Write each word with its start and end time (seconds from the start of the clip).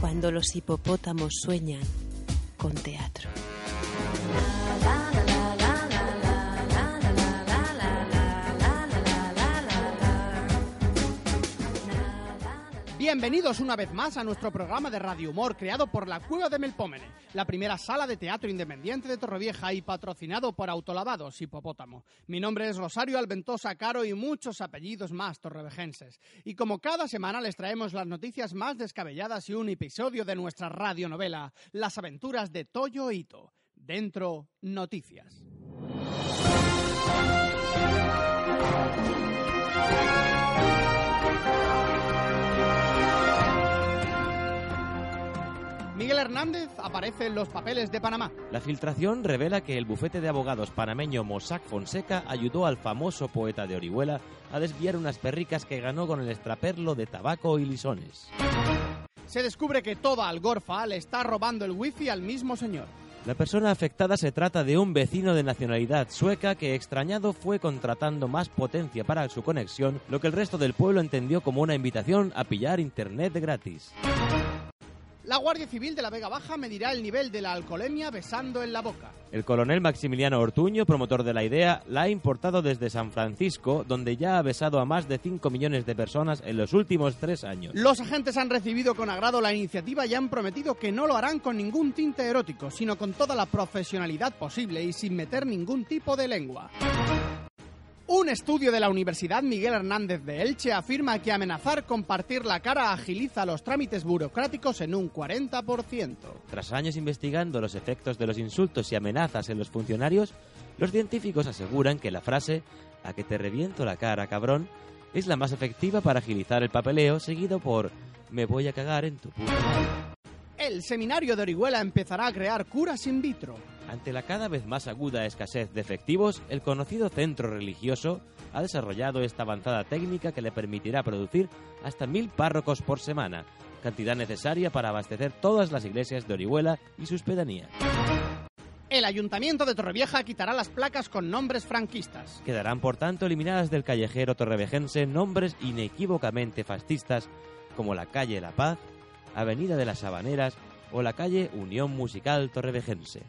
Cuando 0.00 0.30
los 0.30 0.54
hipopótamos 0.54 1.32
sueñan 1.42 1.82
con 2.56 2.74
teatro. 2.74 3.28
Bienvenidos 13.06 13.60
una 13.60 13.76
vez 13.76 13.94
más 13.94 14.16
a 14.16 14.24
nuestro 14.24 14.50
programa 14.50 14.90
de 14.90 14.98
radio 14.98 15.30
humor 15.30 15.56
creado 15.56 15.86
por 15.86 16.08
la 16.08 16.18
Cueva 16.18 16.48
de 16.48 16.58
Melpómene, 16.58 17.08
la 17.34 17.44
primera 17.44 17.78
sala 17.78 18.04
de 18.04 18.16
teatro 18.16 18.50
independiente 18.50 19.06
de 19.06 19.16
Torrevieja 19.16 19.72
y 19.72 19.80
patrocinado 19.80 20.52
por 20.52 20.68
Autolavados 20.68 21.40
Hipopótamo. 21.40 22.04
Mi 22.26 22.40
nombre 22.40 22.68
es 22.68 22.76
Rosario 22.76 23.16
Alventosa 23.16 23.76
Caro 23.76 24.04
y 24.04 24.12
muchos 24.12 24.60
apellidos 24.60 25.12
más 25.12 25.38
torrevejenses. 25.38 26.20
Y 26.42 26.56
como 26.56 26.80
cada 26.80 27.06
semana 27.06 27.40
les 27.40 27.54
traemos 27.54 27.92
las 27.92 28.08
noticias 28.08 28.54
más 28.54 28.76
descabelladas 28.76 29.48
y 29.50 29.54
un 29.54 29.68
episodio 29.68 30.24
de 30.24 30.34
nuestra 30.34 30.68
radionovela, 30.68 31.54
Las 31.70 31.98
aventuras 31.98 32.50
de 32.50 32.64
Toyo 32.64 33.12
Ito. 33.12 33.52
Dentro, 33.76 34.48
noticias. 34.62 35.44
Miguel 46.06 46.20
Hernández 46.20 46.70
aparece 46.78 47.26
en 47.26 47.34
los 47.34 47.48
papeles 47.48 47.90
de 47.90 48.00
Panamá. 48.00 48.30
La 48.52 48.60
filtración 48.60 49.24
revela 49.24 49.62
que 49.62 49.76
el 49.76 49.86
bufete 49.86 50.20
de 50.20 50.28
abogados 50.28 50.70
panameño 50.70 51.24
Mossack 51.24 51.64
Fonseca 51.64 52.22
ayudó 52.28 52.64
al 52.64 52.76
famoso 52.76 53.26
poeta 53.26 53.66
de 53.66 53.74
Orihuela 53.74 54.20
a 54.52 54.60
desviar 54.60 54.96
unas 54.96 55.18
perricas 55.18 55.64
que 55.64 55.80
ganó 55.80 56.06
con 56.06 56.20
el 56.20 56.28
extraperlo 56.28 56.94
de 56.94 57.06
tabaco 57.06 57.58
y 57.58 57.64
lisones. 57.64 58.28
Se 59.26 59.42
descubre 59.42 59.82
que 59.82 59.96
toda 59.96 60.28
Algorfa 60.28 60.86
le 60.86 60.96
está 60.96 61.24
robando 61.24 61.64
el 61.64 61.72
wifi 61.72 62.08
al 62.08 62.22
mismo 62.22 62.54
señor. 62.54 62.86
La 63.26 63.34
persona 63.34 63.72
afectada 63.72 64.16
se 64.16 64.30
trata 64.30 64.62
de 64.62 64.78
un 64.78 64.92
vecino 64.92 65.34
de 65.34 65.42
nacionalidad 65.42 66.06
sueca 66.10 66.54
que 66.54 66.76
extrañado 66.76 67.32
fue 67.32 67.58
contratando 67.58 68.28
más 68.28 68.48
potencia 68.48 69.02
para 69.02 69.28
su 69.28 69.42
conexión, 69.42 70.00
lo 70.08 70.20
que 70.20 70.28
el 70.28 70.34
resto 70.34 70.56
del 70.56 70.72
pueblo 70.72 71.00
entendió 71.00 71.40
como 71.40 71.62
una 71.62 71.74
invitación 71.74 72.32
a 72.36 72.44
pillar 72.44 72.78
internet 72.78 73.32
gratis. 73.34 73.92
La 75.26 75.38
Guardia 75.38 75.66
Civil 75.66 75.96
de 75.96 76.02
la 76.02 76.10
Vega 76.10 76.28
Baja 76.28 76.56
medirá 76.56 76.92
el 76.92 77.02
nivel 77.02 77.32
de 77.32 77.40
la 77.40 77.52
alcoholemia 77.52 78.12
besando 78.12 78.62
en 78.62 78.72
la 78.72 78.80
boca. 78.80 79.10
El 79.32 79.44
coronel 79.44 79.80
Maximiliano 79.80 80.38
Ortuño, 80.38 80.86
promotor 80.86 81.24
de 81.24 81.34
la 81.34 81.42
idea, 81.42 81.82
la 81.88 82.02
ha 82.02 82.08
importado 82.08 82.62
desde 82.62 82.90
San 82.90 83.10
Francisco, 83.10 83.84
donde 83.88 84.16
ya 84.16 84.38
ha 84.38 84.42
besado 84.42 84.78
a 84.78 84.84
más 84.84 85.08
de 85.08 85.18
5 85.18 85.50
millones 85.50 85.84
de 85.84 85.96
personas 85.96 86.44
en 86.46 86.56
los 86.56 86.72
últimos 86.74 87.16
tres 87.16 87.42
años. 87.42 87.74
Los 87.74 88.00
agentes 88.00 88.36
han 88.36 88.50
recibido 88.50 88.94
con 88.94 89.10
agrado 89.10 89.40
la 89.40 89.52
iniciativa 89.52 90.06
y 90.06 90.14
han 90.14 90.28
prometido 90.28 90.76
que 90.76 90.92
no 90.92 91.08
lo 91.08 91.16
harán 91.16 91.40
con 91.40 91.56
ningún 91.56 91.92
tinte 91.92 92.22
erótico, 92.22 92.70
sino 92.70 92.96
con 92.96 93.12
toda 93.12 93.34
la 93.34 93.46
profesionalidad 93.46 94.32
posible 94.38 94.84
y 94.84 94.92
sin 94.92 95.16
meter 95.16 95.44
ningún 95.44 95.86
tipo 95.86 96.14
de 96.14 96.28
lengua. 96.28 96.70
Un 98.08 98.28
estudio 98.28 98.70
de 98.70 98.78
la 98.78 98.88
Universidad 98.88 99.42
Miguel 99.42 99.74
Hernández 99.74 100.22
de 100.24 100.40
Elche 100.40 100.72
afirma 100.72 101.18
que 101.18 101.32
amenazar 101.32 101.84
con 101.84 102.04
partir 102.04 102.44
la 102.44 102.60
cara 102.60 102.92
agiliza 102.92 103.44
los 103.44 103.64
trámites 103.64 104.04
burocráticos 104.04 104.80
en 104.80 104.94
un 104.94 105.12
40%. 105.12 106.16
Tras 106.48 106.72
años 106.72 106.96
investigando 106.96 107.60
los 107.60 107.74
efectos 107.74 108.16
de 108.16 108.28
los 108.28 108.38
insultos 108.38 108.92
y 108.92 108.94
amenazas 108.94 109.48
en 109.48 109.58
los 109.58 109.70
funcionarios, 109.70 110.34
los 110.78 110.92
científicos 110.92 111.48
aseguran 111.48 111.98
que 111.98 112.12
la 112.12 112.20
frase 112.20 112.62
a 113.02 113.12
que 113.12 113.24
te 113.24 113.38
reviento 113.38 113.84
la 113.84 113.96
cara, 113.96 114.28
cabrón, 114.28 114.68
es 115.12 115.26
la 115.26 115.36
más 115.36 115.50
efectiva 115.50 116.00
para 116.00 116.20
agilizar 116.20 116.62
el 116.62 116.70
papeleo, 116.70 117.18
seguido 117.18 117.58
por 117.58 117.90
me 118.30 118.46
voy 118.46 118.68
a 118.68 118.72
cagar 118.72 119.04
en 119.04 119.16
tu 119.16 119.30
puta. 119.30 120.14
El 120.56 120.82
seminario 120.84 121.34
de 121.34 121.42
Orihuela 121.42 121.80
empezará 121.80 122.28
a 122.28 122.32
crear 122.32 122.66
curas 122.66 123.04
in 123.08 123.20
vitro. 123.20 123.56
Ante 123.88 124.12
la 124.12 124.22
cada 124.22 124.48
vez 124.48 124.66
más 124.66 124.88
aguda 124.88 125.26
escasez 125.26 125.72
de 125.72 125.80
efectivos, 125.80 126.42
el 126.48 126.60
conocido 126.60 127.08
centro 127.08 127.50
religioso 127.50 128.20
ha 128.52 128.62
desarrollado 128.62 129.20
esta 129.20 129.44
avanzada 129.44 129.84
técnica 129.84 130.32
que 130.32 130.42
le 130.42 130.50
permitirá 130.50 131.02
producir 131.02 131.48
hasta 131.84 132.06
mil 132.06 132.28
párrocos 132.28 132.82
por 132.82 132.98
semana, 132.98 133.44
cantidad 133.82 134.16
necesaria 134.16 134.70
para 134.70 134.88
abastecer 134.88 135.32
todas 135.32 135.70
las 135.70 135.84
iglesias 135.84 136.26
de 136.26 136.34
Orihuela 136.34 136.78
y 136.98 137.06
sus 137.06 137.22
pedanías. 137.22 137.68
El 138.88 139.04
ayuntamiento 139.04 139.64
de 139.64 139.74
Torrevieja 139.74 140.22
quitará 140.22 140.52
las 140.52 140.68
placas 140.68 141.08
con 141.08 141.28
nombres 141.28 141.64
franquistas. 141.64 142.40
Quedarán, 142.44 142.80
por 142.80 142.96
tanto, 142.96 143.26
eliminadas 143.26 143.68
del 143.68 143.82
callejero 143.82 144.36
torrevejense 144.36 145.06
nombres 145.06 145.56
inequívocamente 145.60 146.62
fascistas 146.62 147.28
como 147.76 147.94
la 147.94 148.06
calle 148.06 148.40
La 148.40 148.52
Paz, 148.52 148.78
Avenida 149.34 149.76
de 149.76 149.86
las 149.86 149.98
Sabaneras 149.98 150.56
o 150.92 151.02
la 151.02 151.12
calle 151.12 151.50
Unión 151.54 151.90
Musical 151.90 152.50
Torrevejense. 152.50 153.22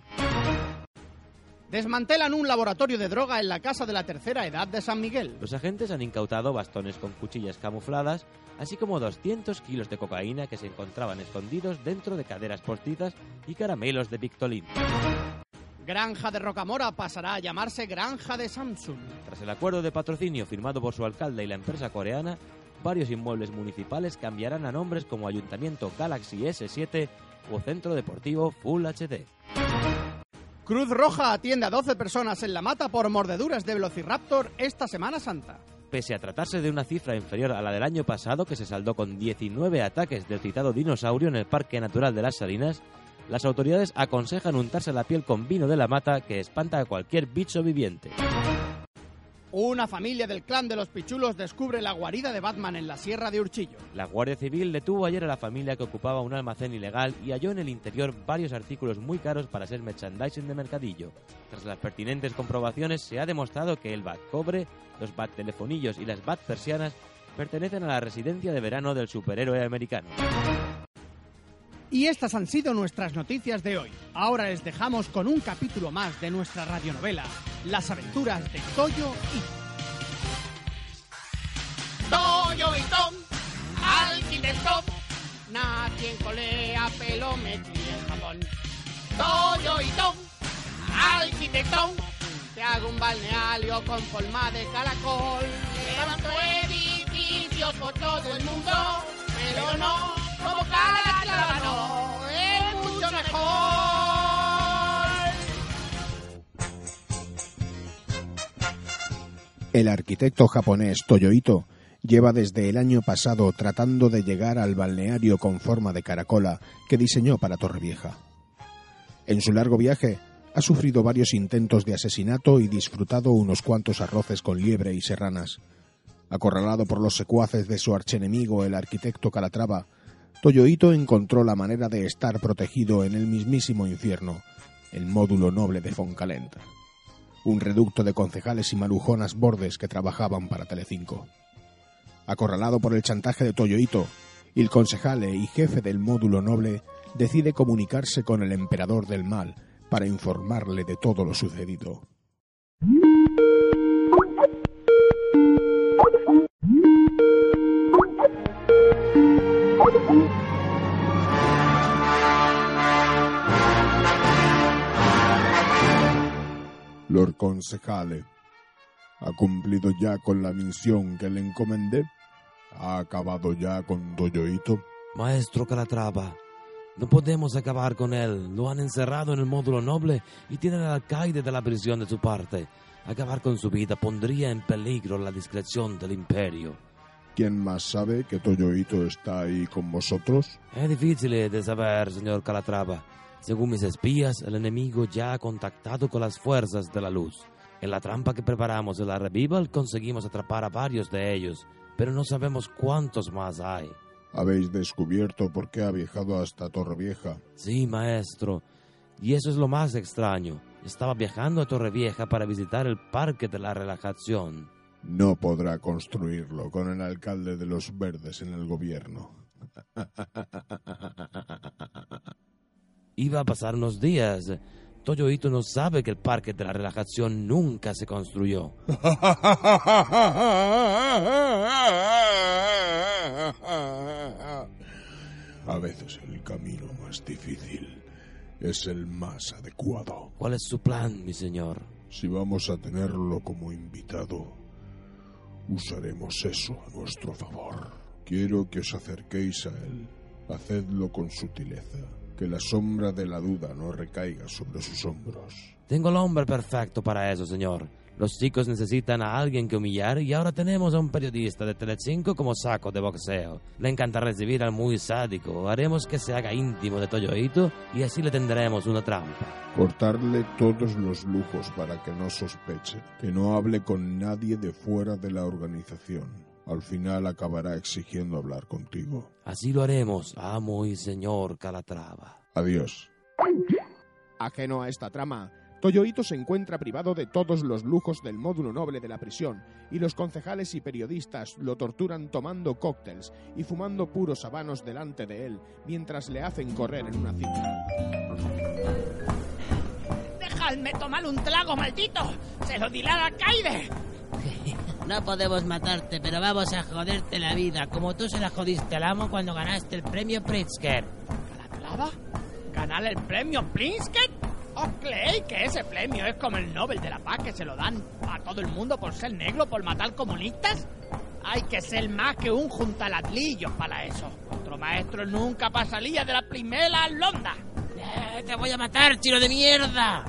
Desmantelan 1.70 2.34
un 2.34 2.48
laboratorio 2.48 2.98
de 2.98 3.10
droga 3.10 3.42
en 3.42 3.50
la 3.50 3.60
casa 3.60 3.86
de 3.86 3.92
la 3.92 4.06
tercera 4.06 4.48
edad 4.48 4.70
de 4.70 4.82
San 4.82 5.02
Miguel. 5.02 5.36
Los 5.42 5.52
agentes 5.52 5.92
han 5.92 6.02
incautado 6.02 6.54
bastones 6.54 6.96
con 6.96 7.12
cuchillas 7.12 7.58
camufladas, 7.58 8.26
así 8.58 8.78
como 8.78 9.02
200 9.02 9.60
kilos 9.62 9.90
de 9.90 9.98
cocaína 9.98 10.48
que 10.48 10.56
se 10.56 10.68
encontraban 10.68 11.20
escondidos 11.20 11.84
dentro 11.84 12.16
de 12.16 12.24
caderas 12.24 12.62
postizas 12.62 13.14
y 13.48 13.56
caramelos 13.56 14.10
de 14.10 14.18
Victolín. 14.18 14.64
Granja 15.86 16.32
de 16.32 16.40
Rocamora 16.40 16.94
pasará 16.94 17.34
a 17.34 17.40
llamarse 17.40 17.86
Granja 17.86 18.38
de 18.38 18.48
Samsung. 18.48 19.00
Tras 19.26 19.42
el 19.42 19.50
acuerdo 19.50 19.82
de 19.82 19.92
patrocinio 19.92 20.46
firmado 20.46 20.82
por 20.82 20.94
su 20.94 21.04
alcalde 21.04 21.44
y 21.44 21.48
la 21.48 21.56
empresa 21.56 21.90
coreana, 21.90 22.38
varios 22.82 23.12
inmuebles 23.12 23.52
municipales 23.52 24.16
cambiarán 24.16 24.66
a 24.66 24.72
nombres 24.72 25.04
como 25.04 25.28
Ayuntamiento 25.28 25.92
Galaxy 26.00 26.38
S7 26.44 27.10
o 27.52 27.60
Centro 27.60 27.94
Deportivo 27.94 28.52
Full 28.52 28.86
HD. 28.86 29.26
Cruz 30.68 30.90
Roja 30.90 31.32
atiende 31.32 31.66
a 31.66 31.70
12 31.70 31.96
personas 31.96 32.44
en 32.44 32.54
la 32.54 32.62
mata 32.62 32.90
por 32.90 33.10
mordeduras 33.10 33.66
de 33.66 33.74
Velociraptor 33.74 34.52
esta 34.58 34.86
Semana 34.86 35.18
Santa. 35.18 35.60
Pese 35.90 36.14
a 36.14 36.20
tratarse 36.20 36.60
de 36.60 36.70
una 36.70 36.84
cifra 36.84 37.16
inferior 37.16 37.54
a 37.54 37.62
la 37.62 37.72
del 37.72 37.84
año 37.84 38.04
pasado, 38.04 38.44
que 38.46 38.58
se 38.58 38.66
saldó 38.66 38.94
con 38.94 39.18
19 39.18 39.82
ataques 39.82 40.28
del 40.28 40.42
citado 40.42 40.74
dinosaurio 40.74 41.30
en 41.30 41.38
el 41.38 41.46
Parque 41.46 41.80
Natural 41.80 42.14
de 42.14 42.22
las 42.22 42.36
Salinas, 42.36 42.82
las 43.30 43.46
autoridades 43.46 43.94
aconsejan 43.96 44.56
untarse 44.56 44.92
la 44.92 45.06
piel 45.06 45.24
con 45.24 45.48
vino 45.48 45.68
de 45.68 45.78
la 45.78 45.88
mata 45.88 46.20
que 46.20 46.42
espanta 46.42 46.80
a 46.80 46.86
cualquier 46.86 47.28
bicho 47.28 47.64
viviente. 47.64 48.12
Una 49.52 49.88
familia 49.88 50.28
del 50.28 50.44
clan 50.44 50.68
de 50.68 50.76
los 50.76 50.90
Pichulos 50.90 51.38
descubre 51.38 51.82
la 51.82 51.94
guarida 51.94 52.34
de 52.34 52.42
Batman 52.42 52.76
en 52.76 52.86
la 52.86 52.98
Sierra 52.98 53.32
de 53.32 53.40
Urchillo. 53.40 53.78
La 53.96 54.04
Guardia 54.04 54.36
Civil 54.36 54.74
detuvo 54.74 55.06
ayer 55.06 55.24
a 55.24 55.28
la 55.28 55.38
familia 55.38 55.78
que 55.78 55.84
ocupaba 55.84 56.20
un 56.20 56.34
almacén 56.34 56.74
ilegal 56.74 57.16
y 57.26 57.32
halló 57.32 57.52
en 57.52 57.60
el 57.60 57.70
interior 57.70 58.14
varios 58.26 58.52
artículos 58.52 58.98
muy 58.98 59.20
caros 59.20 59.48
para 59.48 59.66
ser 59.66 59.82
merchandising 59.82 60.50
de 60.50 60.54
mercadillo. 60.54 61.14
Tras 61.50 61.64
las 61.64 61.78
pertinentes 61.78 62.34
comprobaciones 62.34 63.02
se 63.02 63.22
ha 63.22 63.26
demostrado 63.26 63.80
que 63.80 63.94
el 63.94 64.04
Bat 64.04 64.20
Cobre, 64.32 64.68
los 65.00 65.16
Bat 65.16 65.32
Telefonillos 65.38 65.98
y 65.98 66.06
las 66.06 66.24
Bat 66.26 66.42
Persianas 66.42 66.94
pertenecen 67.38 67.84
a 67.84 67.88
la 67.88 68.00
residencia 68.02 68.52
de 68.52 68.60
verano 68.60 68.94
del 68.94 69.08
superhéroe 69.08 69.64
americano. 69.64 70.10
Y 71.90 72.08
estas 72.08 72.36
han 72.36 72.48
sido 72.48 72.74
nuestras 72.74 73.14
noticias 73.14 73.64
de 73.64 73.78
hoy. 73.78 73.92
Ahora 74.14 74.46
les 74.46 74.64
dejamos 74.64 75.08
con 75.08 75.28
un 75.28 75.40
capítulo 75.40 75.90
más 75.90 76.20
de 76.20 76.30
nuestra 76.32 76.66
radionovela, 76.66 77.24
Las 77.66 77.90
aventuras 77.90 78.44
de 78.52 78.60
Toyo 78.76 79.14
y... 79.34 79.68
Toyo 82.10 82.76
y 82.76 82.82
Tom, 82.82 83.14
arquitecto, 83.84 84.84
nadie 85.52 86.16
colea 86.24 86.90
pelo 86.98 87.36
metí 87.38 87.80
en 87.90 88.08
jabón. 88.08 88.40
Toyo 89.18 89.82
y 89.82 89.90
Tom, 89.92 90.16
arquitecto, 90.94 91.94
te 92.56 92.64
hago 92.64 92.90
un 92.90 93.00
balneario 93.00 93.84
con 93.86 94.02
forma 94.04 94.52
de 94.52 94.66
caracol. 94.72 95.46
Levanto 95.92 96.30
edificios 96.64 97.74
por 97.76 97.94
todo 97.94 98.36
el 98.36 98.44
mundo, 98.44 98.72
pero 99.38 99.78
no 99.78 100.17
como 100.50 100.64
Calatrava, 100.64 101.60
no, 101.64 102.30
es 102.30 102.76
mucho 102.76 103.12
mejor. 103.12 103.38
El 109.74 109.88
arquitecto 109.88 110.48
japonés 110.48 111.00
Toyo 111.08 111.32
Ito 111.32 111.66
Lleva 112.08 112.32
desde 112.32 112.70
el 112.70 112.78
año 112.78 113.02
pasado 113.02 113.52
tratando 113.52 114.10
de 114.10 114.24
llegar 114.24 114.60
al 114.60 114.76
balneario 114.76 115.38
con 115.38 115.60
forma 115.60 115.92
de 115.92 116.04
caracola 116.04 116.62
que 116.88 116.98
diseñó 116.98 117.38
para 117.38 117.58
Torrevieja. 117.58 118.18
En 119.26 119.42
su 119.42 119.52
largo 119.52 119.78
viaje 119.78 120.18
ha 120.56 120.62
sufrido 120.62 121.04
varios 121.04 121.34
intentos 121.34 121.84
de 121.84 121.96
asesinato 121.96 122.62
y 122.62 122.70
disfrutado 122.70 123.32
unos 123.32 123.62
cuantos 123.62 124.00
arroces 124.00 124.42
con 124.42 124.58
liebre 124.58 124.94
y 124.94 125.02
serranas. 125.02 125.60
Acorralado 126.30 126.86
por 126.86 127.02
los 127.02 127.18
secuaces 127.18 127.68
de 127.68 127.78
su 127.78 127.94
archenemigo, 127.94 128.64
el 128.64 128.74
arquitecto 128.74 129.30
Calatrava, 129.30 129.86
Toyoito 130.42 130.94
encontró 130.94 131.44
la 131.44 131.56
manera 131.56 131.90
de 131.90 132.06
estar 132.06 132.40
protegido 132.40 133.04
en 133.04 133.16
el 133.16 133.26
mismísimo 133.26 133.88
infierno, 133.88 134.44
el 134.92 135.08
módulo 135.08 135.50
noble 135.50 135.82
de 135.82 135.92
Foncalenta, 135.92 136.62
un 137.44 137.60
reducto 137.60 138.04
de 138.04 138.14
concejales 138.14 138.72
y 138.72 138.76
marujonas 138.76 139.34
bordes 139.34 139.80
que 139.80 139.88
trabajaban 139.88 140.48
para 140.48 140.66
Telecinco. 140.66 141.26
Acorralado 142.28 142.80
por 142.80 142.94
el 142.94 143.02
chantaje 143.02 143.46
de 143.46 143.54
Toyoito, 143.54 144.06
el 144.54 144.70
concejale 144.70 145.36
y 145.36 145.48
jefe 145.48 145.82
del 145.82 145.98
módulo 145.98 146.42
noble 146.42 146.84
decide 147.16 147.54
comunicarse 147.54 148.24
con 148.24 148.44
el 148.44 148.52
emperador 148.52 149.08
del 149.08 149.24
mal 149.24 149.56
para 149.90 150.06
informarle 150.06 150.84
de 150.84 150.98
todo 151.02 151.26
lo 151.26 151.34
sucedido. 151.34 152.08
Lord 167.10 167.36
Concejale, 167.38 168.26
¿ha 169.22 169.32
cumplido 169.38 169.92
ya 170.02 170.18
con 170.18 170.44
la 170.44 170.52
misión 170.52 171.18
que 171.18 171.30
le 171.30 171.40
encomendé? 171.40 172.04
¿Ha 172.74 172.98
acabado 172.98 173.54
ya 173.54 173.82
con 173.84 174.16
Toyoito? 174.16 174.84
Maestro 175.16 175.66
Calatrava, 175.66 176.36
no 176.98 177.08
podemos 177.08 177.56
acabar 177.56 177.96
con 177.96 178.14
él. 178.14 178.56
Lo 178.56 178.70
han 178.70 178.80
encerrado 178.80 179.34
en 179.34 179.40
el 179.40 179.46
módulo 179.46 179.82
noble 179.82 180.22
y 180.50 180.58
tienen 180.58 180.82
al 180.82 180.94
alcaide 180.94 181.42
de 181.42 181.52
la 181.52 181.62
prisión 181.62 182.00
de 182.00 182.08
su 182.08 182.20
parte. 182.20 182.68
Acabar 183.06 183.42
con 183.42 183.58
su 183.58 183.70
vida 183.70 183.96
pondría 183.96 184.52
en 184.52 184.62
peligro 184.66 185.18
la 185.18 185.32
discreción 185.32 185.98
del 185.98 186.12
imperio. 186.12 186.87
¿Quién 187.38 187.64
más 187.64 187.84
sabe 187.84 188.24
que 188.24 188.40
Toyoito 188.40 189.06
está 189.06 189.42
ahí 189.42 189.68
con 189.68 189.92
vosotros? 189.92 190.60
Es 190.76 190.90
difícil 190.90 191.52
de 191.52 191.62
saber, 191.62 192.12
señor 192.12 192.42
Calatrava. 192.42 193.04
Según 193.42 193.70
mis 193.70 193.84
espías, 193.84 194.42
el 194.42 194.56
enemigo 194.56 195.06
ya 195.06 195.34
ha 195.34 195.38
contactado 195.38 196.10
con 196.10 196.22
las 196.22 196.40
fuerzas 196.40 196.92
de 196.92 197.00
la 197.00 197.12
luz. 197.12 197.46
En 197.80 197.92
la 197.92 198.00
trampa 198.00 198.34
que 198.34 198.42
preparamos 198.42 199.00
en 199.00 199.06
la 199.06 199.20
Revival 199.20 199.70
conseguimos 199.70 200.26
atrapar 200.26 200.64
a 200.64 200.70
varios 200.70 201.12
de 201.12 201.32
ellos, 201.36 201.68
pero 201.96 202.12
no 202.12 202.24
sabemos 202.24 202.70
cuántos 202.70 203.32
más 203.32 203.60
hay. 203.60 203.88
¿Habéis 204.34 204.72
descubierto 204.72 205.52
por 205.54 205.70
qué 205.70 205.84
ha 205.84 205.92
viajado 205.92 206.42
hasta 206.42 206.72
Torrevieja? 206.72 207.38
Sí, 207.54 207.86
maestro. 207.86 208.64
Y 209.22 209.36
eso 209.36 209.52
es 209.52 209.58
lo 209.58 209.68
más 209.68 209.94
extraño. 209.94 210.60
Estaba 210.84 211.14
viajando 211.14 211.62
a 211.62 211.68
Torrevieja 211.68 212.26
para 212.26 212.48
visitar 212.48 212.88
el 212.88 212.98
Parque 213.12 213.48
de 213.48 213.60
la 213.60 213.76
Relajación. 213.76 214.76
No 215.04 215.36
podrá 215.36 215.80
construirlo 215.80 216.70
con 216.70 216.92
el 216.92 217.02
alcalde 217.02 217.58
de 217.58 217.66
los 217.66 217.98
verdes 217.98 218.42
en 218.42 218.54
el 218.54 218.66
gobierno. 218.66 219.32
Iba 223.16 223.40
a 223.40 223.46
pasar 223.46 223.76
unos 223.76 224.00
días. 224.00 224.52
Toyoito 225.04 225.50
no 225.50 225.64
sabe 225.64 226.04
que 226.04 226.12
el 226.12 226.18
Parque 226.18 226.54
de 226.54 226.66
la 226.66 226.74
Relajación 226.74 227.48
nunca 227.48 227.96
se 227.96 228.06
construyó. 228.06 228.74
A 235.68 235.80
veces 235.80 236.20
el 236.28 236.42
camino 236.44 236.86
más 237.02 237.24
difícil 237.26 238.02
es 238.60 238.88
el 238.88 239.06
más 239.06 239.54
adecuado. 239.54 240.32
¿Cuál 240.38 240.54
es 240.54 240.64
su 240.64 240.80
plan, 240.80 241.26
mi 241.26 241.34
señor? 241.34 241.82
Si 242.10 242.28
vamos 242.28 242.70
a 242.70 242.78
tenerlo 242.78 243.40
como 243.42 243.72
invitado, 243.72 244.54
usaremos 245.70 246.46
eso 246.46 246.78
a 246.86 246.98
nuestro 246.98 247.34
favor. 247.34 247.92
Quiero 248.26 248.70
que 248.70 248.80
os 248.80 248.94
acerquéis 248.94 249.66
a 249.68 249.70
él. 249.70 250.08
Hacedlo 250.50 251.12
con 251.12 251.30
sutileza, 251.30 252.00
que 252.38 252.48
la 252.48 252.60
sombra 252.60 253.12
de 253.12 253.26
la 253.26 253.40
duda 253.40 253.74
no 253.74 253.92
recaiga 253.92 254.48
sobre 254.48 254.82
sus 254.82 255.04
hombros. 255.06 255.54
Tengo 255.88 256.10
el 256.10 256.16
hombre 256.16 256.46
perfecto 256.46 257.02
para 257.02 257.32
eso, 257.32 257.46
señor. 257.46 257.88
Los 258.18 258.40
chicos 258.40 258.68
necesitan 258.68 259.22
a 259.22 259.38
alguien 259.38 259.68
que 259.68 259.78
humillar 259.78 260.20
y 260.20 260.34
ahora 260.34 260.52
tenemos 260.52 260.96
a 260.96 261.00
un 261.00 261.10
periodista 261.10 261.66
de 261.66 261.76
Telecinco 261.76 262.34
como 262.34 262.56
saco 262.56 262.92
de 262.92 263.00
boxeo. 263.00 263.62
Le 263.78 263.90
encanta 263.90 264.20
recibir 264.20 264.64
al 264.64 264.72
muy 264.72 264.98
sádico. 264.98 265.70
Haremos 265.70 266.08
que 266.08 266.18
se 266.18 266.34
haga 266.34 266.52
íntimo 266.52 267.00
de 267.00 267.06
Toyoito 267.06 267.72
y 267.94 268.02
así 268.02 268.24
le 268.24 268.32
tendremos 268.32 268.88
una 268.88 269.04
trampa. 269.04 269.72
Cortarle 269.76 270.44
todos 270.58 270.96
los 270.96 271.26
lujos 271.26 271.70
para 271.78 272.02
que 272.02 272.12
no 272.12 272.28
sospeche, 272.32 272.98
que 273.22 273.32
no 273.32 273.56
hable 273.56 273.84
con 273.84 274.18
nadie 274.18 274.58
de 274.58 274.74
fuera 274.74 275.16
de 275.16 275.30
la 275.30 275.46
organización. 275.46 276.48
Al 276.66 276.82
final 276.82 277.28
acabará 277.28 277.76
exigiendo 277.76 278.38
hablar 278.38 278.66
contigo. 278.66 279.30
Así 279.46 279.72
lo 279.72 279.84
haremos, 279.84 280.34
amo 280.38 280.88
y 280.88 280.96
señor 280.96 281.60
Calatrava. 281.60 282.42
Adiós. 282.56 283.12
Ajeno 284.40 284.82
a 284.82 284.90
esta 284.90 285.10
trama, 285.10 285.52
Toyoito 285.82 286.24
se 286.24 286.34
encuentra 286.36 286.80
privado 286.80 287.14
de 287.14 287.28
todos 287.28 287.64
los 287.64 287.84
lujos 287.84 288.24
del 288.24 288.38
módulo 288.38 288.74
noble 288.74 289.00
de 289.00 289.08
la 289.08 289.20
prisión 289.20 289.64
y 289.92 290.00
los 290.00 290.16
concejales 290.16 290.74
y 290.74 290.82
periodistas 290.82 291.56
lo 291.60 291.76
torturan 291.76 292.30
tomando 292.30 292.80
cócteles 292.80 293.32
y 293.56 293.64
fumando 293.64 294.08
puros 294.08 294.44
habanos 294.44 294.84
delante 294.84 295.28
de 295.28 295.46
él 295.46 295.60
mientras 295.86 296.30
le 296.30 296.42
hacen 296.42 296.74
correr 296.74 297.06
en 297.08 297.20
una 297.20 297.32
cinta. 297.32 297.86
¡Dejadme 300.40 300.92
tomar 300.94 301.26
un 301.26 301.36
trago, 301.36 301.76
maldito! 301.76 302.22
¡Se 302.66 302.80
lo 302.80 302.90
dirá 302.90 303.16
al 303.16 303.34
alcaide! 303.34 303.90
No 305.08 305.24
podemos 305.24 305.64
matarte, 305.64 306.20
pero 306.20 306.42
vamos 306.42 306.74
a 306.74 306.84
joderte 306.84 307.40
la 307.40 307.56
vida, 307.56 307.88
como 307.88 308.14
tú 308.14 308.28
se 308.28 308.42
la 308.42 308.50
jodiste 308.50 308.98
al 308.98 309.04
amo 309.04 309.30
cuando 309.30 309.54
ganaste 309.54 309.96
el 309.96 310.04
premio 310.04 310.44
Pritzker. 310.44 311.06
¿Calatrava? 311.70 312.10
¿Ganar 312.74 313.06
el 313.06 313.16
premio 313.24 313.64
Pritzker? 313.72 314.37
¿Os 314.78 314.90
creéis 315.02 315.42
que 315.48 315.66
ese 315.66 315.84
premio 315.84 316.24
es 316.28 316.36
como 316.36 316.58
el 316.58 316.72
Nobel 316.72 317.02
de 317.02 317.10
la 317.10 317.18
Paz 317.18 317.40
que 317.44 317.52
se 317.52 317.66
lo 317.66 317.76
dan 317.76 318.00
a 318.30 318.38
todo 318.42 318.62
el 318.62 318.68
mundo 318.68 318.96
por 319.00 319.12
ser 319.12 319.34
negro, 319.34 319.66
por 319.66 319.82
matar 319.82 320.14
comunistas? 320.14 320.86
Hay 321.44 321.64
que 321.64 321.82
ser 321.82 322.08
más 322.10 322.36
que 322.36 322.52
un 322.52 322.70
juntalatlillo 322.70 323.72
para 323.72 324.06
eso. 324.06 324.30
Nuestro 324.52 324.78
maestro 324.78 325.26
nunca 325.26 325.72
pasaría 325.72 326.24
de 326.24 326.34
la 326.34 326.44
primera 326.44 327.10
londa. 327.10 327.56
Eh, 327.98 328.44
te 328.44 328.56
voy 328.56 328.70
a 328.70 328.78
matar, 328.78 329.20
chino 329.20 329.40
de 329.40 329.50
mierda. 329.50 330.26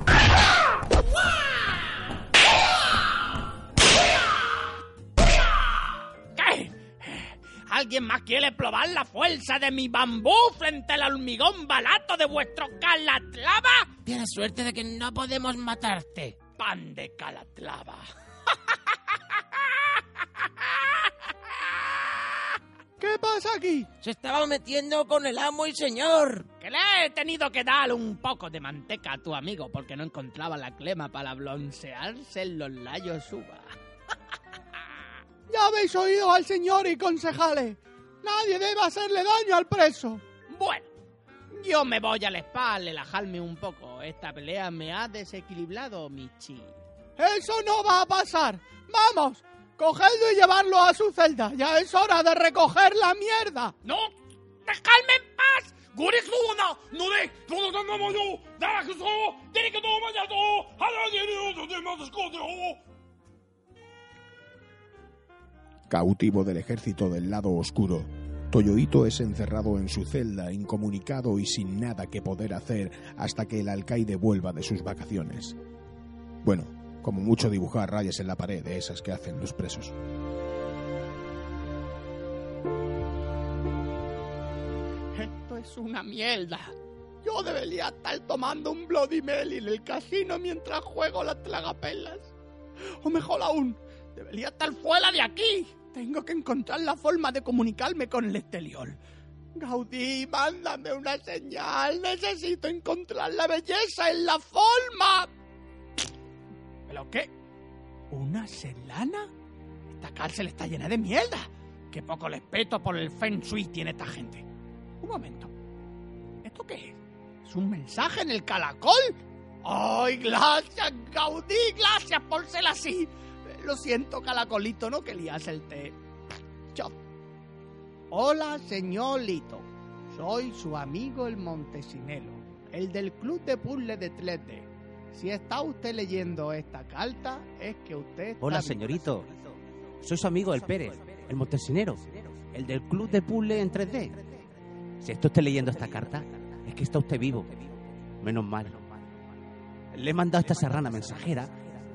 ¿Alguien 7.78 8.02
más 8.02 8.22
quiere 8.22 8.50
probar 8.50 8.88
la 8.88 9.04
fuerza 9.04 9.60
de 9.60 9.70
mi 9.70 9.86
bambú 9.86 10.34
frente 10.58 10.94
al 10.94 11.12
hormigón 11.12 11.68
barato 11.68 12.16
de 12.16 12.24
vuestro 12.24 12.66
Calatrava? 12.80 13.86
Tienes 14.04 14.28
suerte 14.34 14.64
de 14.64 14.72
que 14.72 14.82
no 14.82 15.14
podemos 15.14 15.56
matarte. 15.56 16.36
Pan 16.56 16.92
de 16.92 17.14
Calatrava. 17.14 17.98
¿Qué 22.98 23.16
pasa 23.20 23.50
aquí? 23.56 23.86
Se 24.00 24.10
estaba 24.10 24.44
metiendo 24.48 25.06
con 25.06 25.24
el 25.24 25.38
amo 25.38 25.64
y 25.64 25.72
señor. 25.72 26.46
Que 26.58 26.70
le 26.70 26.78
he 27.04 27.10
tenido 27.10 27.48
que 27.52 27.62
dar 27.62 27.92
un 27.92 28.16
poco 28.16 28.50
de 28.50 28.58
manteca 28.58 29.12
a 29.12 29.18
tu 29.18 29.36
amigo 29.36 29.70
porque 29.70 29.94
no 29.94 30.02
encontraba 30.02 30.56
la 30.56 30.74
clema 30.74 31.10
para 31.10 31.32
broncearse 31.34 32.42
en 32.42 32.58
los 32.58 32.72
layos 32.72 33.32
uva. 33.32 33.60
Habéis 35.68 35.94
oído 35.96 36.32
al 36.32 36.46
señor 36.46 36.86
y 36.86 36.96
concejales. 36.96 37.76
Nadie 38.22 38.58
debe 38.58 38.80
hacerle 38.80 39.22
daño 39.22 39.56
al 39.56 39.66
preso. 39.66 40.18
Bueno, 40.58 40.86
yo 41.62 41.84
me 41.84 42.00
voy 42.00 42.24
al 42.24 42.36
spa 42.36 42.76
a 42.76 42.78
relajarme 42.78 43.38
un 43.38 43.54
poco. 43.54 44.00
Esta 44.00 44.32
pelea 44.32 44.70
me 44.70 44.94
ha 44.94 45.08
desequilibrado, 45.08 46.08
Michi. 46.08 46.58
Eso 47.18 47.60
no 47.66 47.84
va 47.84 48.00
a 48.00 48.06
pasar. 48.06 48.58
Vamos, 48.90 49.44
cogedlo 49.76 50.32
y 50.32 50.36
llevarlo 50.36 50.82
a 50.82 50.94
su 50.94 51.12
celda. 51.12 51.52
Ya 51.54 51.78
es 51.78 51.94
hora 51.94 52.22
de 52.22 52.34
recoger 52.34 52.94
la 52.96 53.14
mierda. 53.14 53.74
¡No! 53.82 53.98
¡Dejadme 54.64 55.14
en 55.16 55.36
paz! 55.36 55.74
Cautivo 65.88 66.44
del 66.44 66.58
ejército 66.58 67.08
del 67.08 67.30
lado 67.30 67.50
oscuro, 67.52 68.04
Toyohito 68.50 69.06
es 69.06 69.20
encerrado 69.20 69.78
en 69.78 69.88
su 69.88 70.04
celda, 70.04 70.52
incomunicado 70.52 71.38
y 71.38 71.46
sin 71.46 71.80
nada 71.80 72.06
que 72.06 72.20
poder 72.20 72.52
hacer 72.52 72.90
hasta 73.16 73.46
que 73.46 73.60
el 73.60 73.68
alcaide 73.68 74.16
vuelva 74.16 74.52
de 74.52 74.62
sus 74.62 74.82
vacaciones. 74.82 75.56
Bueno, 76.44 76.64
como 77.02 77.20
mucho 77.20 77.48
dibujar 77.48 77.90
rayas 77.90 78.20
en 78.20 78.26
la 78.26 78.36
pared 78.36 78.62
de 78.62 78.76
esas 78.76 79.00
que 79.00 79.12
hacen 79.12 79.40
los 79.40 79.54
presos. 79.54 79.92
Esto 85.18 85.56
es 85.56 85.76
una 85.78 86.02
mierda. 86.02 86.60
Yo 87.24 87.42
debería 87.42 87.88
estar 87.88 88.18
tomando 88.20 88.72
un 88.72 88.86
Bloody 88.86 89.22
Mary 89.22 89.56
en 89.56 89.68
el 89.68 89.82
casino 89.82 90.38
mientras 90.38 90.80
juego 90.80 91.24
las 91.24 91.42
tragapelas. 91.42 92.18
O 93.02 93.10
mejor 93.10 93.42
aún, 93.42 93.76
debería 94.14 94.48
estar 94.48 94.72
fuera 94.72 95.10
de 95.12 95.20
aquí. 95.20 95.66
Tengo 95.92 96.24
que 96.24 96.32
encontrar 96.32 96.80
la 96.80 96.96
forma 96.96 97.32
de 97.32 97.42
comunicarme 97.42 98.08
con 98.08 98.24
el 98.24 98.36
exterior. 98.36 98.96
Gaudí, 99.54 100.26
mándame 100.26 100.92
una 100.92 101.16
señal. 101.18 102.00
Necesito 102.00 102.68
encontrar 102.68 103.32
la 103.32 103.46
belleza 103.46 104.10
en 104.10 104.26
la 104.26 104.38
forma. 104.38 105.28
¿Pero 106.86 107.10
qué? 107.10 107.30
¿Una 108.10 108.46
celana? 108.46 109.28
Esta 109.94 110.14
cárcel 110.14 110.48
está 110.48 110.66
llena 110.66 110.88
de 110.88 110.98
mierda. 110.98 111.38
Qué 111.90 112.02
poco 112.02 112.28
respeto 112.28 112.80
por 112.82 112.96
el 112.96 113.10
Feng 113.10 113.40
Shui 113.40 113.64
tiene 113.66 113.90
esta 113.90 114.06
gente. 114.06 114.44
Un 115.02 115.08
momento. 115.08 115.48
¿Esto 116.44 116.66
qué 116.66 116.74
es? 116.90 117.48
¿Es 117.48 117.56
un 117.56 117.70
mensaje 117.70 118.22
en 118.22 118.30
el 118.30 118.44
calacol? 118.44 119.14
¡Ay, 119.64 120.18
gracias, 120.18 120.92
Gaudí! 121.10 121.54
¡Gracias 121.76 122.22
por 122.28 122.46
ser 122.46 122.66
así! 122.66 123.08
Lo 123.68 123.76
siento, 123.76 124.22
calacolito, 124.22 124.88
no 124.88 125.02
querías 125.02 125.46
el 125.46 125.60
té. 125.68 125.92
Chao. 126.72 126.88
Hola, 128.08 128.58
señor 128.60 129.20
Lito. 129.20 129.60
Soy 130.16 130.54
su 130.54 130.74
amigo 130.74 131.26
el 131.26 131.36
Montesinelo, 131.36 132.32
el 132.72 132.90
del 132.90 133.12
club 133.12 133.44
de 133.44 133.58
puzzle 133.58 133.98
de 133.98 134.10
3D. 134.10 134.62
Si 135.12 135.28
está 135.28 135.60
usted 135.60 135.94
leyendo 135.94 136.50
esta 136.54 136.88
carta, 136.88 137.44
es 137.60 137.76
que 137.86 137.94
usted... 137.94 138.28
está 138.28 138.46
Hola, 138.46 138.62
señorito. 138.62 139.22
Soy 140.00 140.16
su 140.16 140.26
amigo 140.26 140.54
el 140.54 140.62
Pérez, 140.62 140.98
el 141.28 141.36
montesinero, 141.36 141.94
el 142.54 142.66
del 142.66 142.80
club 142.88 143.10
de 143.10 143.20
puzzle 143.20 143.60
en 143.60 143.70
3D. 143.70 144.10
Si 145.00 145.12
está 145.12 145.28
usted 145.28 145.42
leyendo 145.42 145.70
esta 145.70 145.88
carta, 145.88 146.24
es 146.66 146.74
que 146.74 146.84
está 146.84 147.00
usted 147.00 147.20
vivo. 147.20 147.44
Menos 148.22 148.46
mal. 148.46 148.66
Le 149.94 150.10
he 150.10 150.14
mandado 150.14 150.40
esta 150.40 150.54
serrana 150.54 150.88
mensajera 150.88 151.46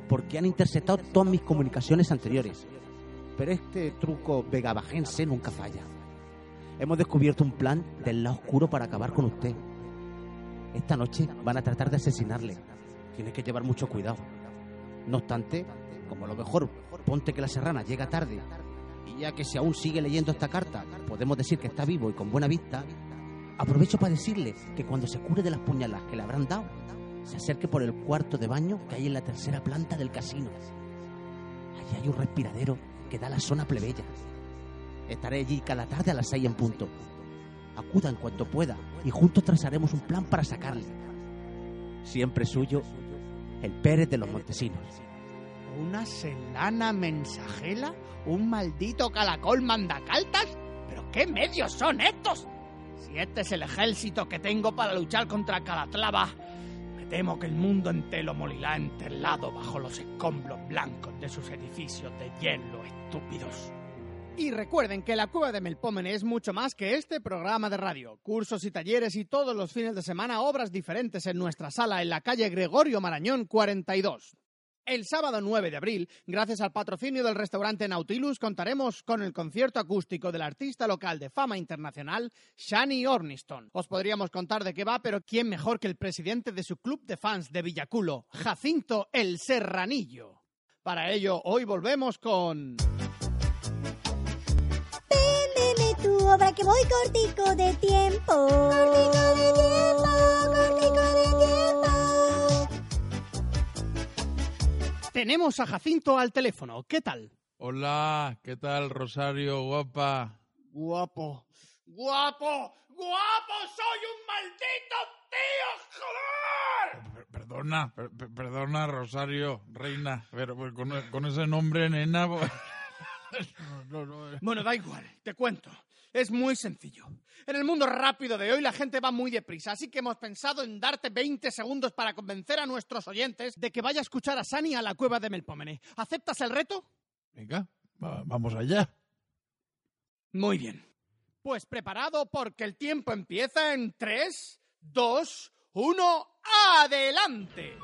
porque 0.07 0.37
han 0.37 0.45
interceptado 0.45 0.99
todas 1.11 1.29
mis 1.29 1.41
comunicaciones 1.41 2.11
anteriores. 2.11 2.67
Pero 3.37 3.51
este 3.51 3.91
truco 3.91 4.45
vegabajense 4.49 5.25
nunca 5.25 5.51
falla. 5.51 5.81
Hemos 6.79 6.97
descubierto 6.97 7.43
un 7.43 7.51
plan 7.51 7.83
del 8.03 8.23
lado 8.23 8.37
oscuro 8.37 8.69
para 8.69 8.85
acabar 8.85 9.13
con 9.13 9.25
usted. 9.25 9.55
Esta 10.73 10.97
noche 10.97 11.27
van 11.43 11.57
a 11.57 11.61
tratar 11.61 11.89
de 11.89 11.97
asesinarle. 11.97 12.57
Tiene 13.15 13.31
que 13.31 13.43
llevar 13.43 13.63
mucho 13.63 13.87
cuidado. 13.87 14.17
No 15.07 15.17
obstante, 15.17 15.65
como 16.09 16.27
lo 16.27 16.35
mejor, 16.35 16.69
ponte 17.05 17.33
que 17.33 17.41
la 17.41 17.47
serrana 17.47 17.83
llega 17.83 18.09
tarde. 18.09 18.39
Y 19.05 19.19
ya 19.19 19.33
que 19.33 19.43
si 19.43 19.57
aún 19.57 19.73
sigue 19.73 20.01
leyendo 20.01 20.31
esta 20.31 20.47
carta, 20.47 20.83
podemos 21.07 21.37
decir 21.37 21.59
que 21.59 21.67
está 21.67 21.85
vivo 21.85 22.09
y 22.09 22.13
con 22.13 22.31
buena 22.31 22.47
vista, 22.47 22.83
aprovecho 23.57 23.97
para 23.97 24.11
decirle 24.11 24.55
que 24.75 24.85
cuando 24.85 25.07
se 25.07 25.19
cure 25.19 25.43
de 25.43 25.51
las 25.51 25.59
puñaladas 25.59 26.09
que 26.09 26.15
le 26.15 26.23
habrán 26.23 26.47
dado, 26.47 26.65
se 27.23 27.37
acerque 27.37 27.67
por 27.67 27.83
el 27.83 27.93
cuarto 27.93 28.37
de 28.37 28.47
baño 28.47 28.79
que 28.87 28.95
hay 28.95 29.07
en 29.07 29.13
la 29.13 29.21
tercera 29.21 29.63
planta 29.63 29.95
del 29.97 30.11
casino. 30.11 30.49
Allí 31.77 32.01
hay 32.01 32.07
un 32.07 32.15
respiradero 32.15 32.77
que 33.09 33.19
da 33.19 33.27
a 33.27 33.31
la 33.31 33.39
zona 33.39 33.65
plebeya. 33.65 34.03
Estaré 35.09 35.39
allí 35.39 35.61
cada 35.61 35.85
tarde 35.85 36.11
a 36.11 36.15
las 36.15 36.29
seis 36.29 36.45
en 36.45 36.53
punto. 36.53 36.87
Acuda 37.75 38.09
en 38.09 38.15
cuanto 38.15 38.49
pueda 38.49 38.77
y 39.03 39.09
juntos 39.09 39.43
trazaremos 39.43 39.93
un 39.93 40.01
plan 40.01 40.25
para 40.25 40.43
sacarle. 40.43 40.85
Siempre 42.03 42.45
suyo, 42.45 42.81
el 43.61 43.71
Pérez 43.81 44.09
de 44.09 44.17
los 44.17 44.29
Montesinos. 44.29 45.01
¿Una 45.79 46.05
celana 46.05 46.93
mensajera? 46.93 47.93
¿Un 48.25 48.49
maldito 48.49 49.09
calacol 49.09 49.61
mandacaltas? 49.61 50.57
¿Pero 50.87 51.09
qué 51.11 51.25
medios 51.25 51.73
son 51.73 51.99
estos? 52.01 52.47
Si 52.97 53.17
este 53.17 53.41
es 53.41 53.51
el 53.51 53.63
ejército 53.63 54.27
que 54.29 54.39
tengo 54.39 54.75
para 54.75 54.93
luchar 54.93 55.27
contra 55.27 55.63
Calatrava, 55.63 56.27
me 56.27 56.42
temo 57.13 57.37
que 57.37 57.45
el 57.45 57.53
mundo 57.53 57.91
entero 57.91 58.33
morirá 58.33 58.75
enterrado 58.75 59.51
bajo 59.51 59.77
los 59.77 59.99
escombros 59.99 60.57
blancos 60.67 61.13
de 61.19 61.29
sus 61.29 61.47
edificios 61.51 62.11
de 62.17 62.31
hielo 62.41 62.83
estúpidos. 62.83 63.71
Y 64.35 64.49
recuerden 64.49 65.03
que 65.03 65.15
la 65.15 65.27
Cueva 65.27 65.51
de 65.51 65.61
Melpómene 65.61 66.15
es 66.15 66.23
mucho 66.23 66.53
más 66.53 66.73
que 66.73 66.95
este 66.95 67.21
programa 67.21 67.69
de 67.69 67.77
radio. 67.77 68.17
Cursos 68.23 68.63
y 68.63 68.71
talleres 68.71 69.15
y 69.15 69.25
todos 69.25 69.55
los 69.55 69.71
fines 69.71 69.93
de 69.93 70.01
semana 70.01 70.41
obras 70.41 70.71
diferentes 70.71 71.27
en 71.27 71.37
nuestra 71.37 71.69
sala 71.69 72.01
en 72.01 72.09
la 72.09 72.21
calle 72.21 72.49
Gregorio 72.49 72.99
Marañón 72.99 73.45
42. 73.45 74.35
El 74.85 75.05
sábado 75.05 75.39
9 75.39 75.71
de 75.71 75.77
abril, 75.77 76.09
gracias 76.25 76.59
al 76.59 76.73
patrocinio 76.73 77.23
del 77.23 77.35
restaurante 77.35 77.87
Nautilus, 77.87 78.37
contaremos 78.37 79.01
con 79.03 79.21
el 79.21 79.31
concierto 79.31 79.79
acústico 79.79 80.29
del 80.29 80.41
artista 80.41 80.87
local 80.87 81.19
de 81.19 81.29
fama 81.29 81.57
internacional, 81.57 82.33
Shani 82.57 83.05
Orniston. 83.05 83.69
Os 83.71 83.87
podríamos 83.87 84.29
contar 84.29 84.65
de 84.65 84.73
qué 84.73 84.83
va, 84.83 84.99
pero 85.01 85.21
¿quién 85.21 85.47
mejor 85.47 85.79
que 85.79 85.87
el 85.87 85.95
presidente 85.95 86.51
de 86.51 86.63
su 86.63 86.75
club 86.75 87.01
de 87.05 87.15
fans 87.15 87.49
de 87.49 87.61
Villaculo, 87.61 88.25
Jacinto 88.31 89.07
el 89.13 89.39
Serranillo? 89.39 90.41
Para 90.81 91.11
ello, 91.11 91.41
hoy 91.45 91.63
volvemos 91.63 92.17
con... 92.19 92.75
Véndeme 95.09 95.95
tu 96.03 96.27
obra 96.27 96.51
que 96.51 96.63
voy 96.65 96.81
cortico 96.89 97.55
de 97.55 97.73
tiempo. 97.75 98.33
Cortico 98.33 99.35
de 99.37 99.53
tiempo, 99.53 100.03
cortico 100.51 101.01
de 101.01 101.23
tiempo. 101.23 102.02
Tenemos 105.13 105.59
a 105.59 105.67
Jacinto 105.67 106.17
al 106.17 106.31
teléfono. 106.33 106.83
¿Qué 106.83 106.99
tal? 107.01 107.31
Hola, 107.57 108.39
¿qué 108.43 108.57
tal, 108.57 108.89
Rosario, 108.89 109.61
guapa? 109.61 110.39
Guapo. 110.71 111.45
Guapo. 111.85 112.73
Guapo. 112.89 113.53
Soy 113.75 113.99
un 114.09 114.25
maldito 114.27 114.95
tío, 115.29 116.01
joder. 116.01 117.13
Per- 117.13 117.27
Perdona, 117.27 117.93
per- 117.95 118.09
per- 118.09 118.33
perdona, 118.33 118.87
Rosario, 118.87 119.61
reina, 119.71 120.25
pero 120.31 120.55
pues, 120.55 120.73
con, 120.73 120.89
con 121.11 121.25
ese 121.25 121.45
nombre, 121.47 121.89
nena... 121.89 122.27
pues, 122.27 122.51
no, 123.89 124.05
no, 124.05 124.05
no, 124.05 124.33
eh. 124.33 124.39
Bueno, 124.41 124.63
da 124.63 124.73
igual, 124.75 125.03
te 125.23 125.33
cuento. 125.35 125.69
Es 126.13 126.29
muy 126.31 126.55
sencillo. 126.55 127.07
En 127.47 127.55
el 127.55 127.63
mundo 127.65 127.85
rápido 127.87 128.37
de 128.37 128.53
hoy 128.53 128.61
la 128.61 128.71
gente 128.71 128.99
va 128.99 129.11
muy 129.11 129.31
deprisa, 129.31 129.71
así 129.73 129.89
que 129.89 129.99
hemos 129.99 130.15
pensado 130.17 130.61
en 130.63 130.79
darte 130.79 131.09
20 131.09 131.51
segundos 131.51 131.91
para 131.91 132.13
convencer 132.13 132.59
a 132.59 132.65
nuestros 132.65 133.07
oyentes 133.07 133.59
de 133.59 133.71
que 133.71 133.81
vaya 133.81 133.99
a 133.99 134.03
escuchar 134.03 134.37
a 134.37 134.43
Sani 134.43 134.75
a 134.75 134.81
la 134.81 134.93
cueva 134.95 135.19
de 135.19 135.29
Melpómene. 135.29 135.81
¿Aceptas 135.97 136.39
el 136.41 136.51
reto? 136.51 136.85
Venga, 137.33 137.67
va- 138.01 138.23
vamos 138.25 138.53
allá. 138.53 138.95
Muy 140.33 140.57
bien. 140.57 140.85
Pues 141.41 141.65
preparado 141.65 142.29
porque 142.29 142.63
el 142.63 142.77
tiempo 142.77 143.11
empieza 143.11 143.73
en 143.73 143.93
3, 143.97 144.61
2, 144.79 145.51
1, 145.73 146.27
¡adelante! 146.79 147.77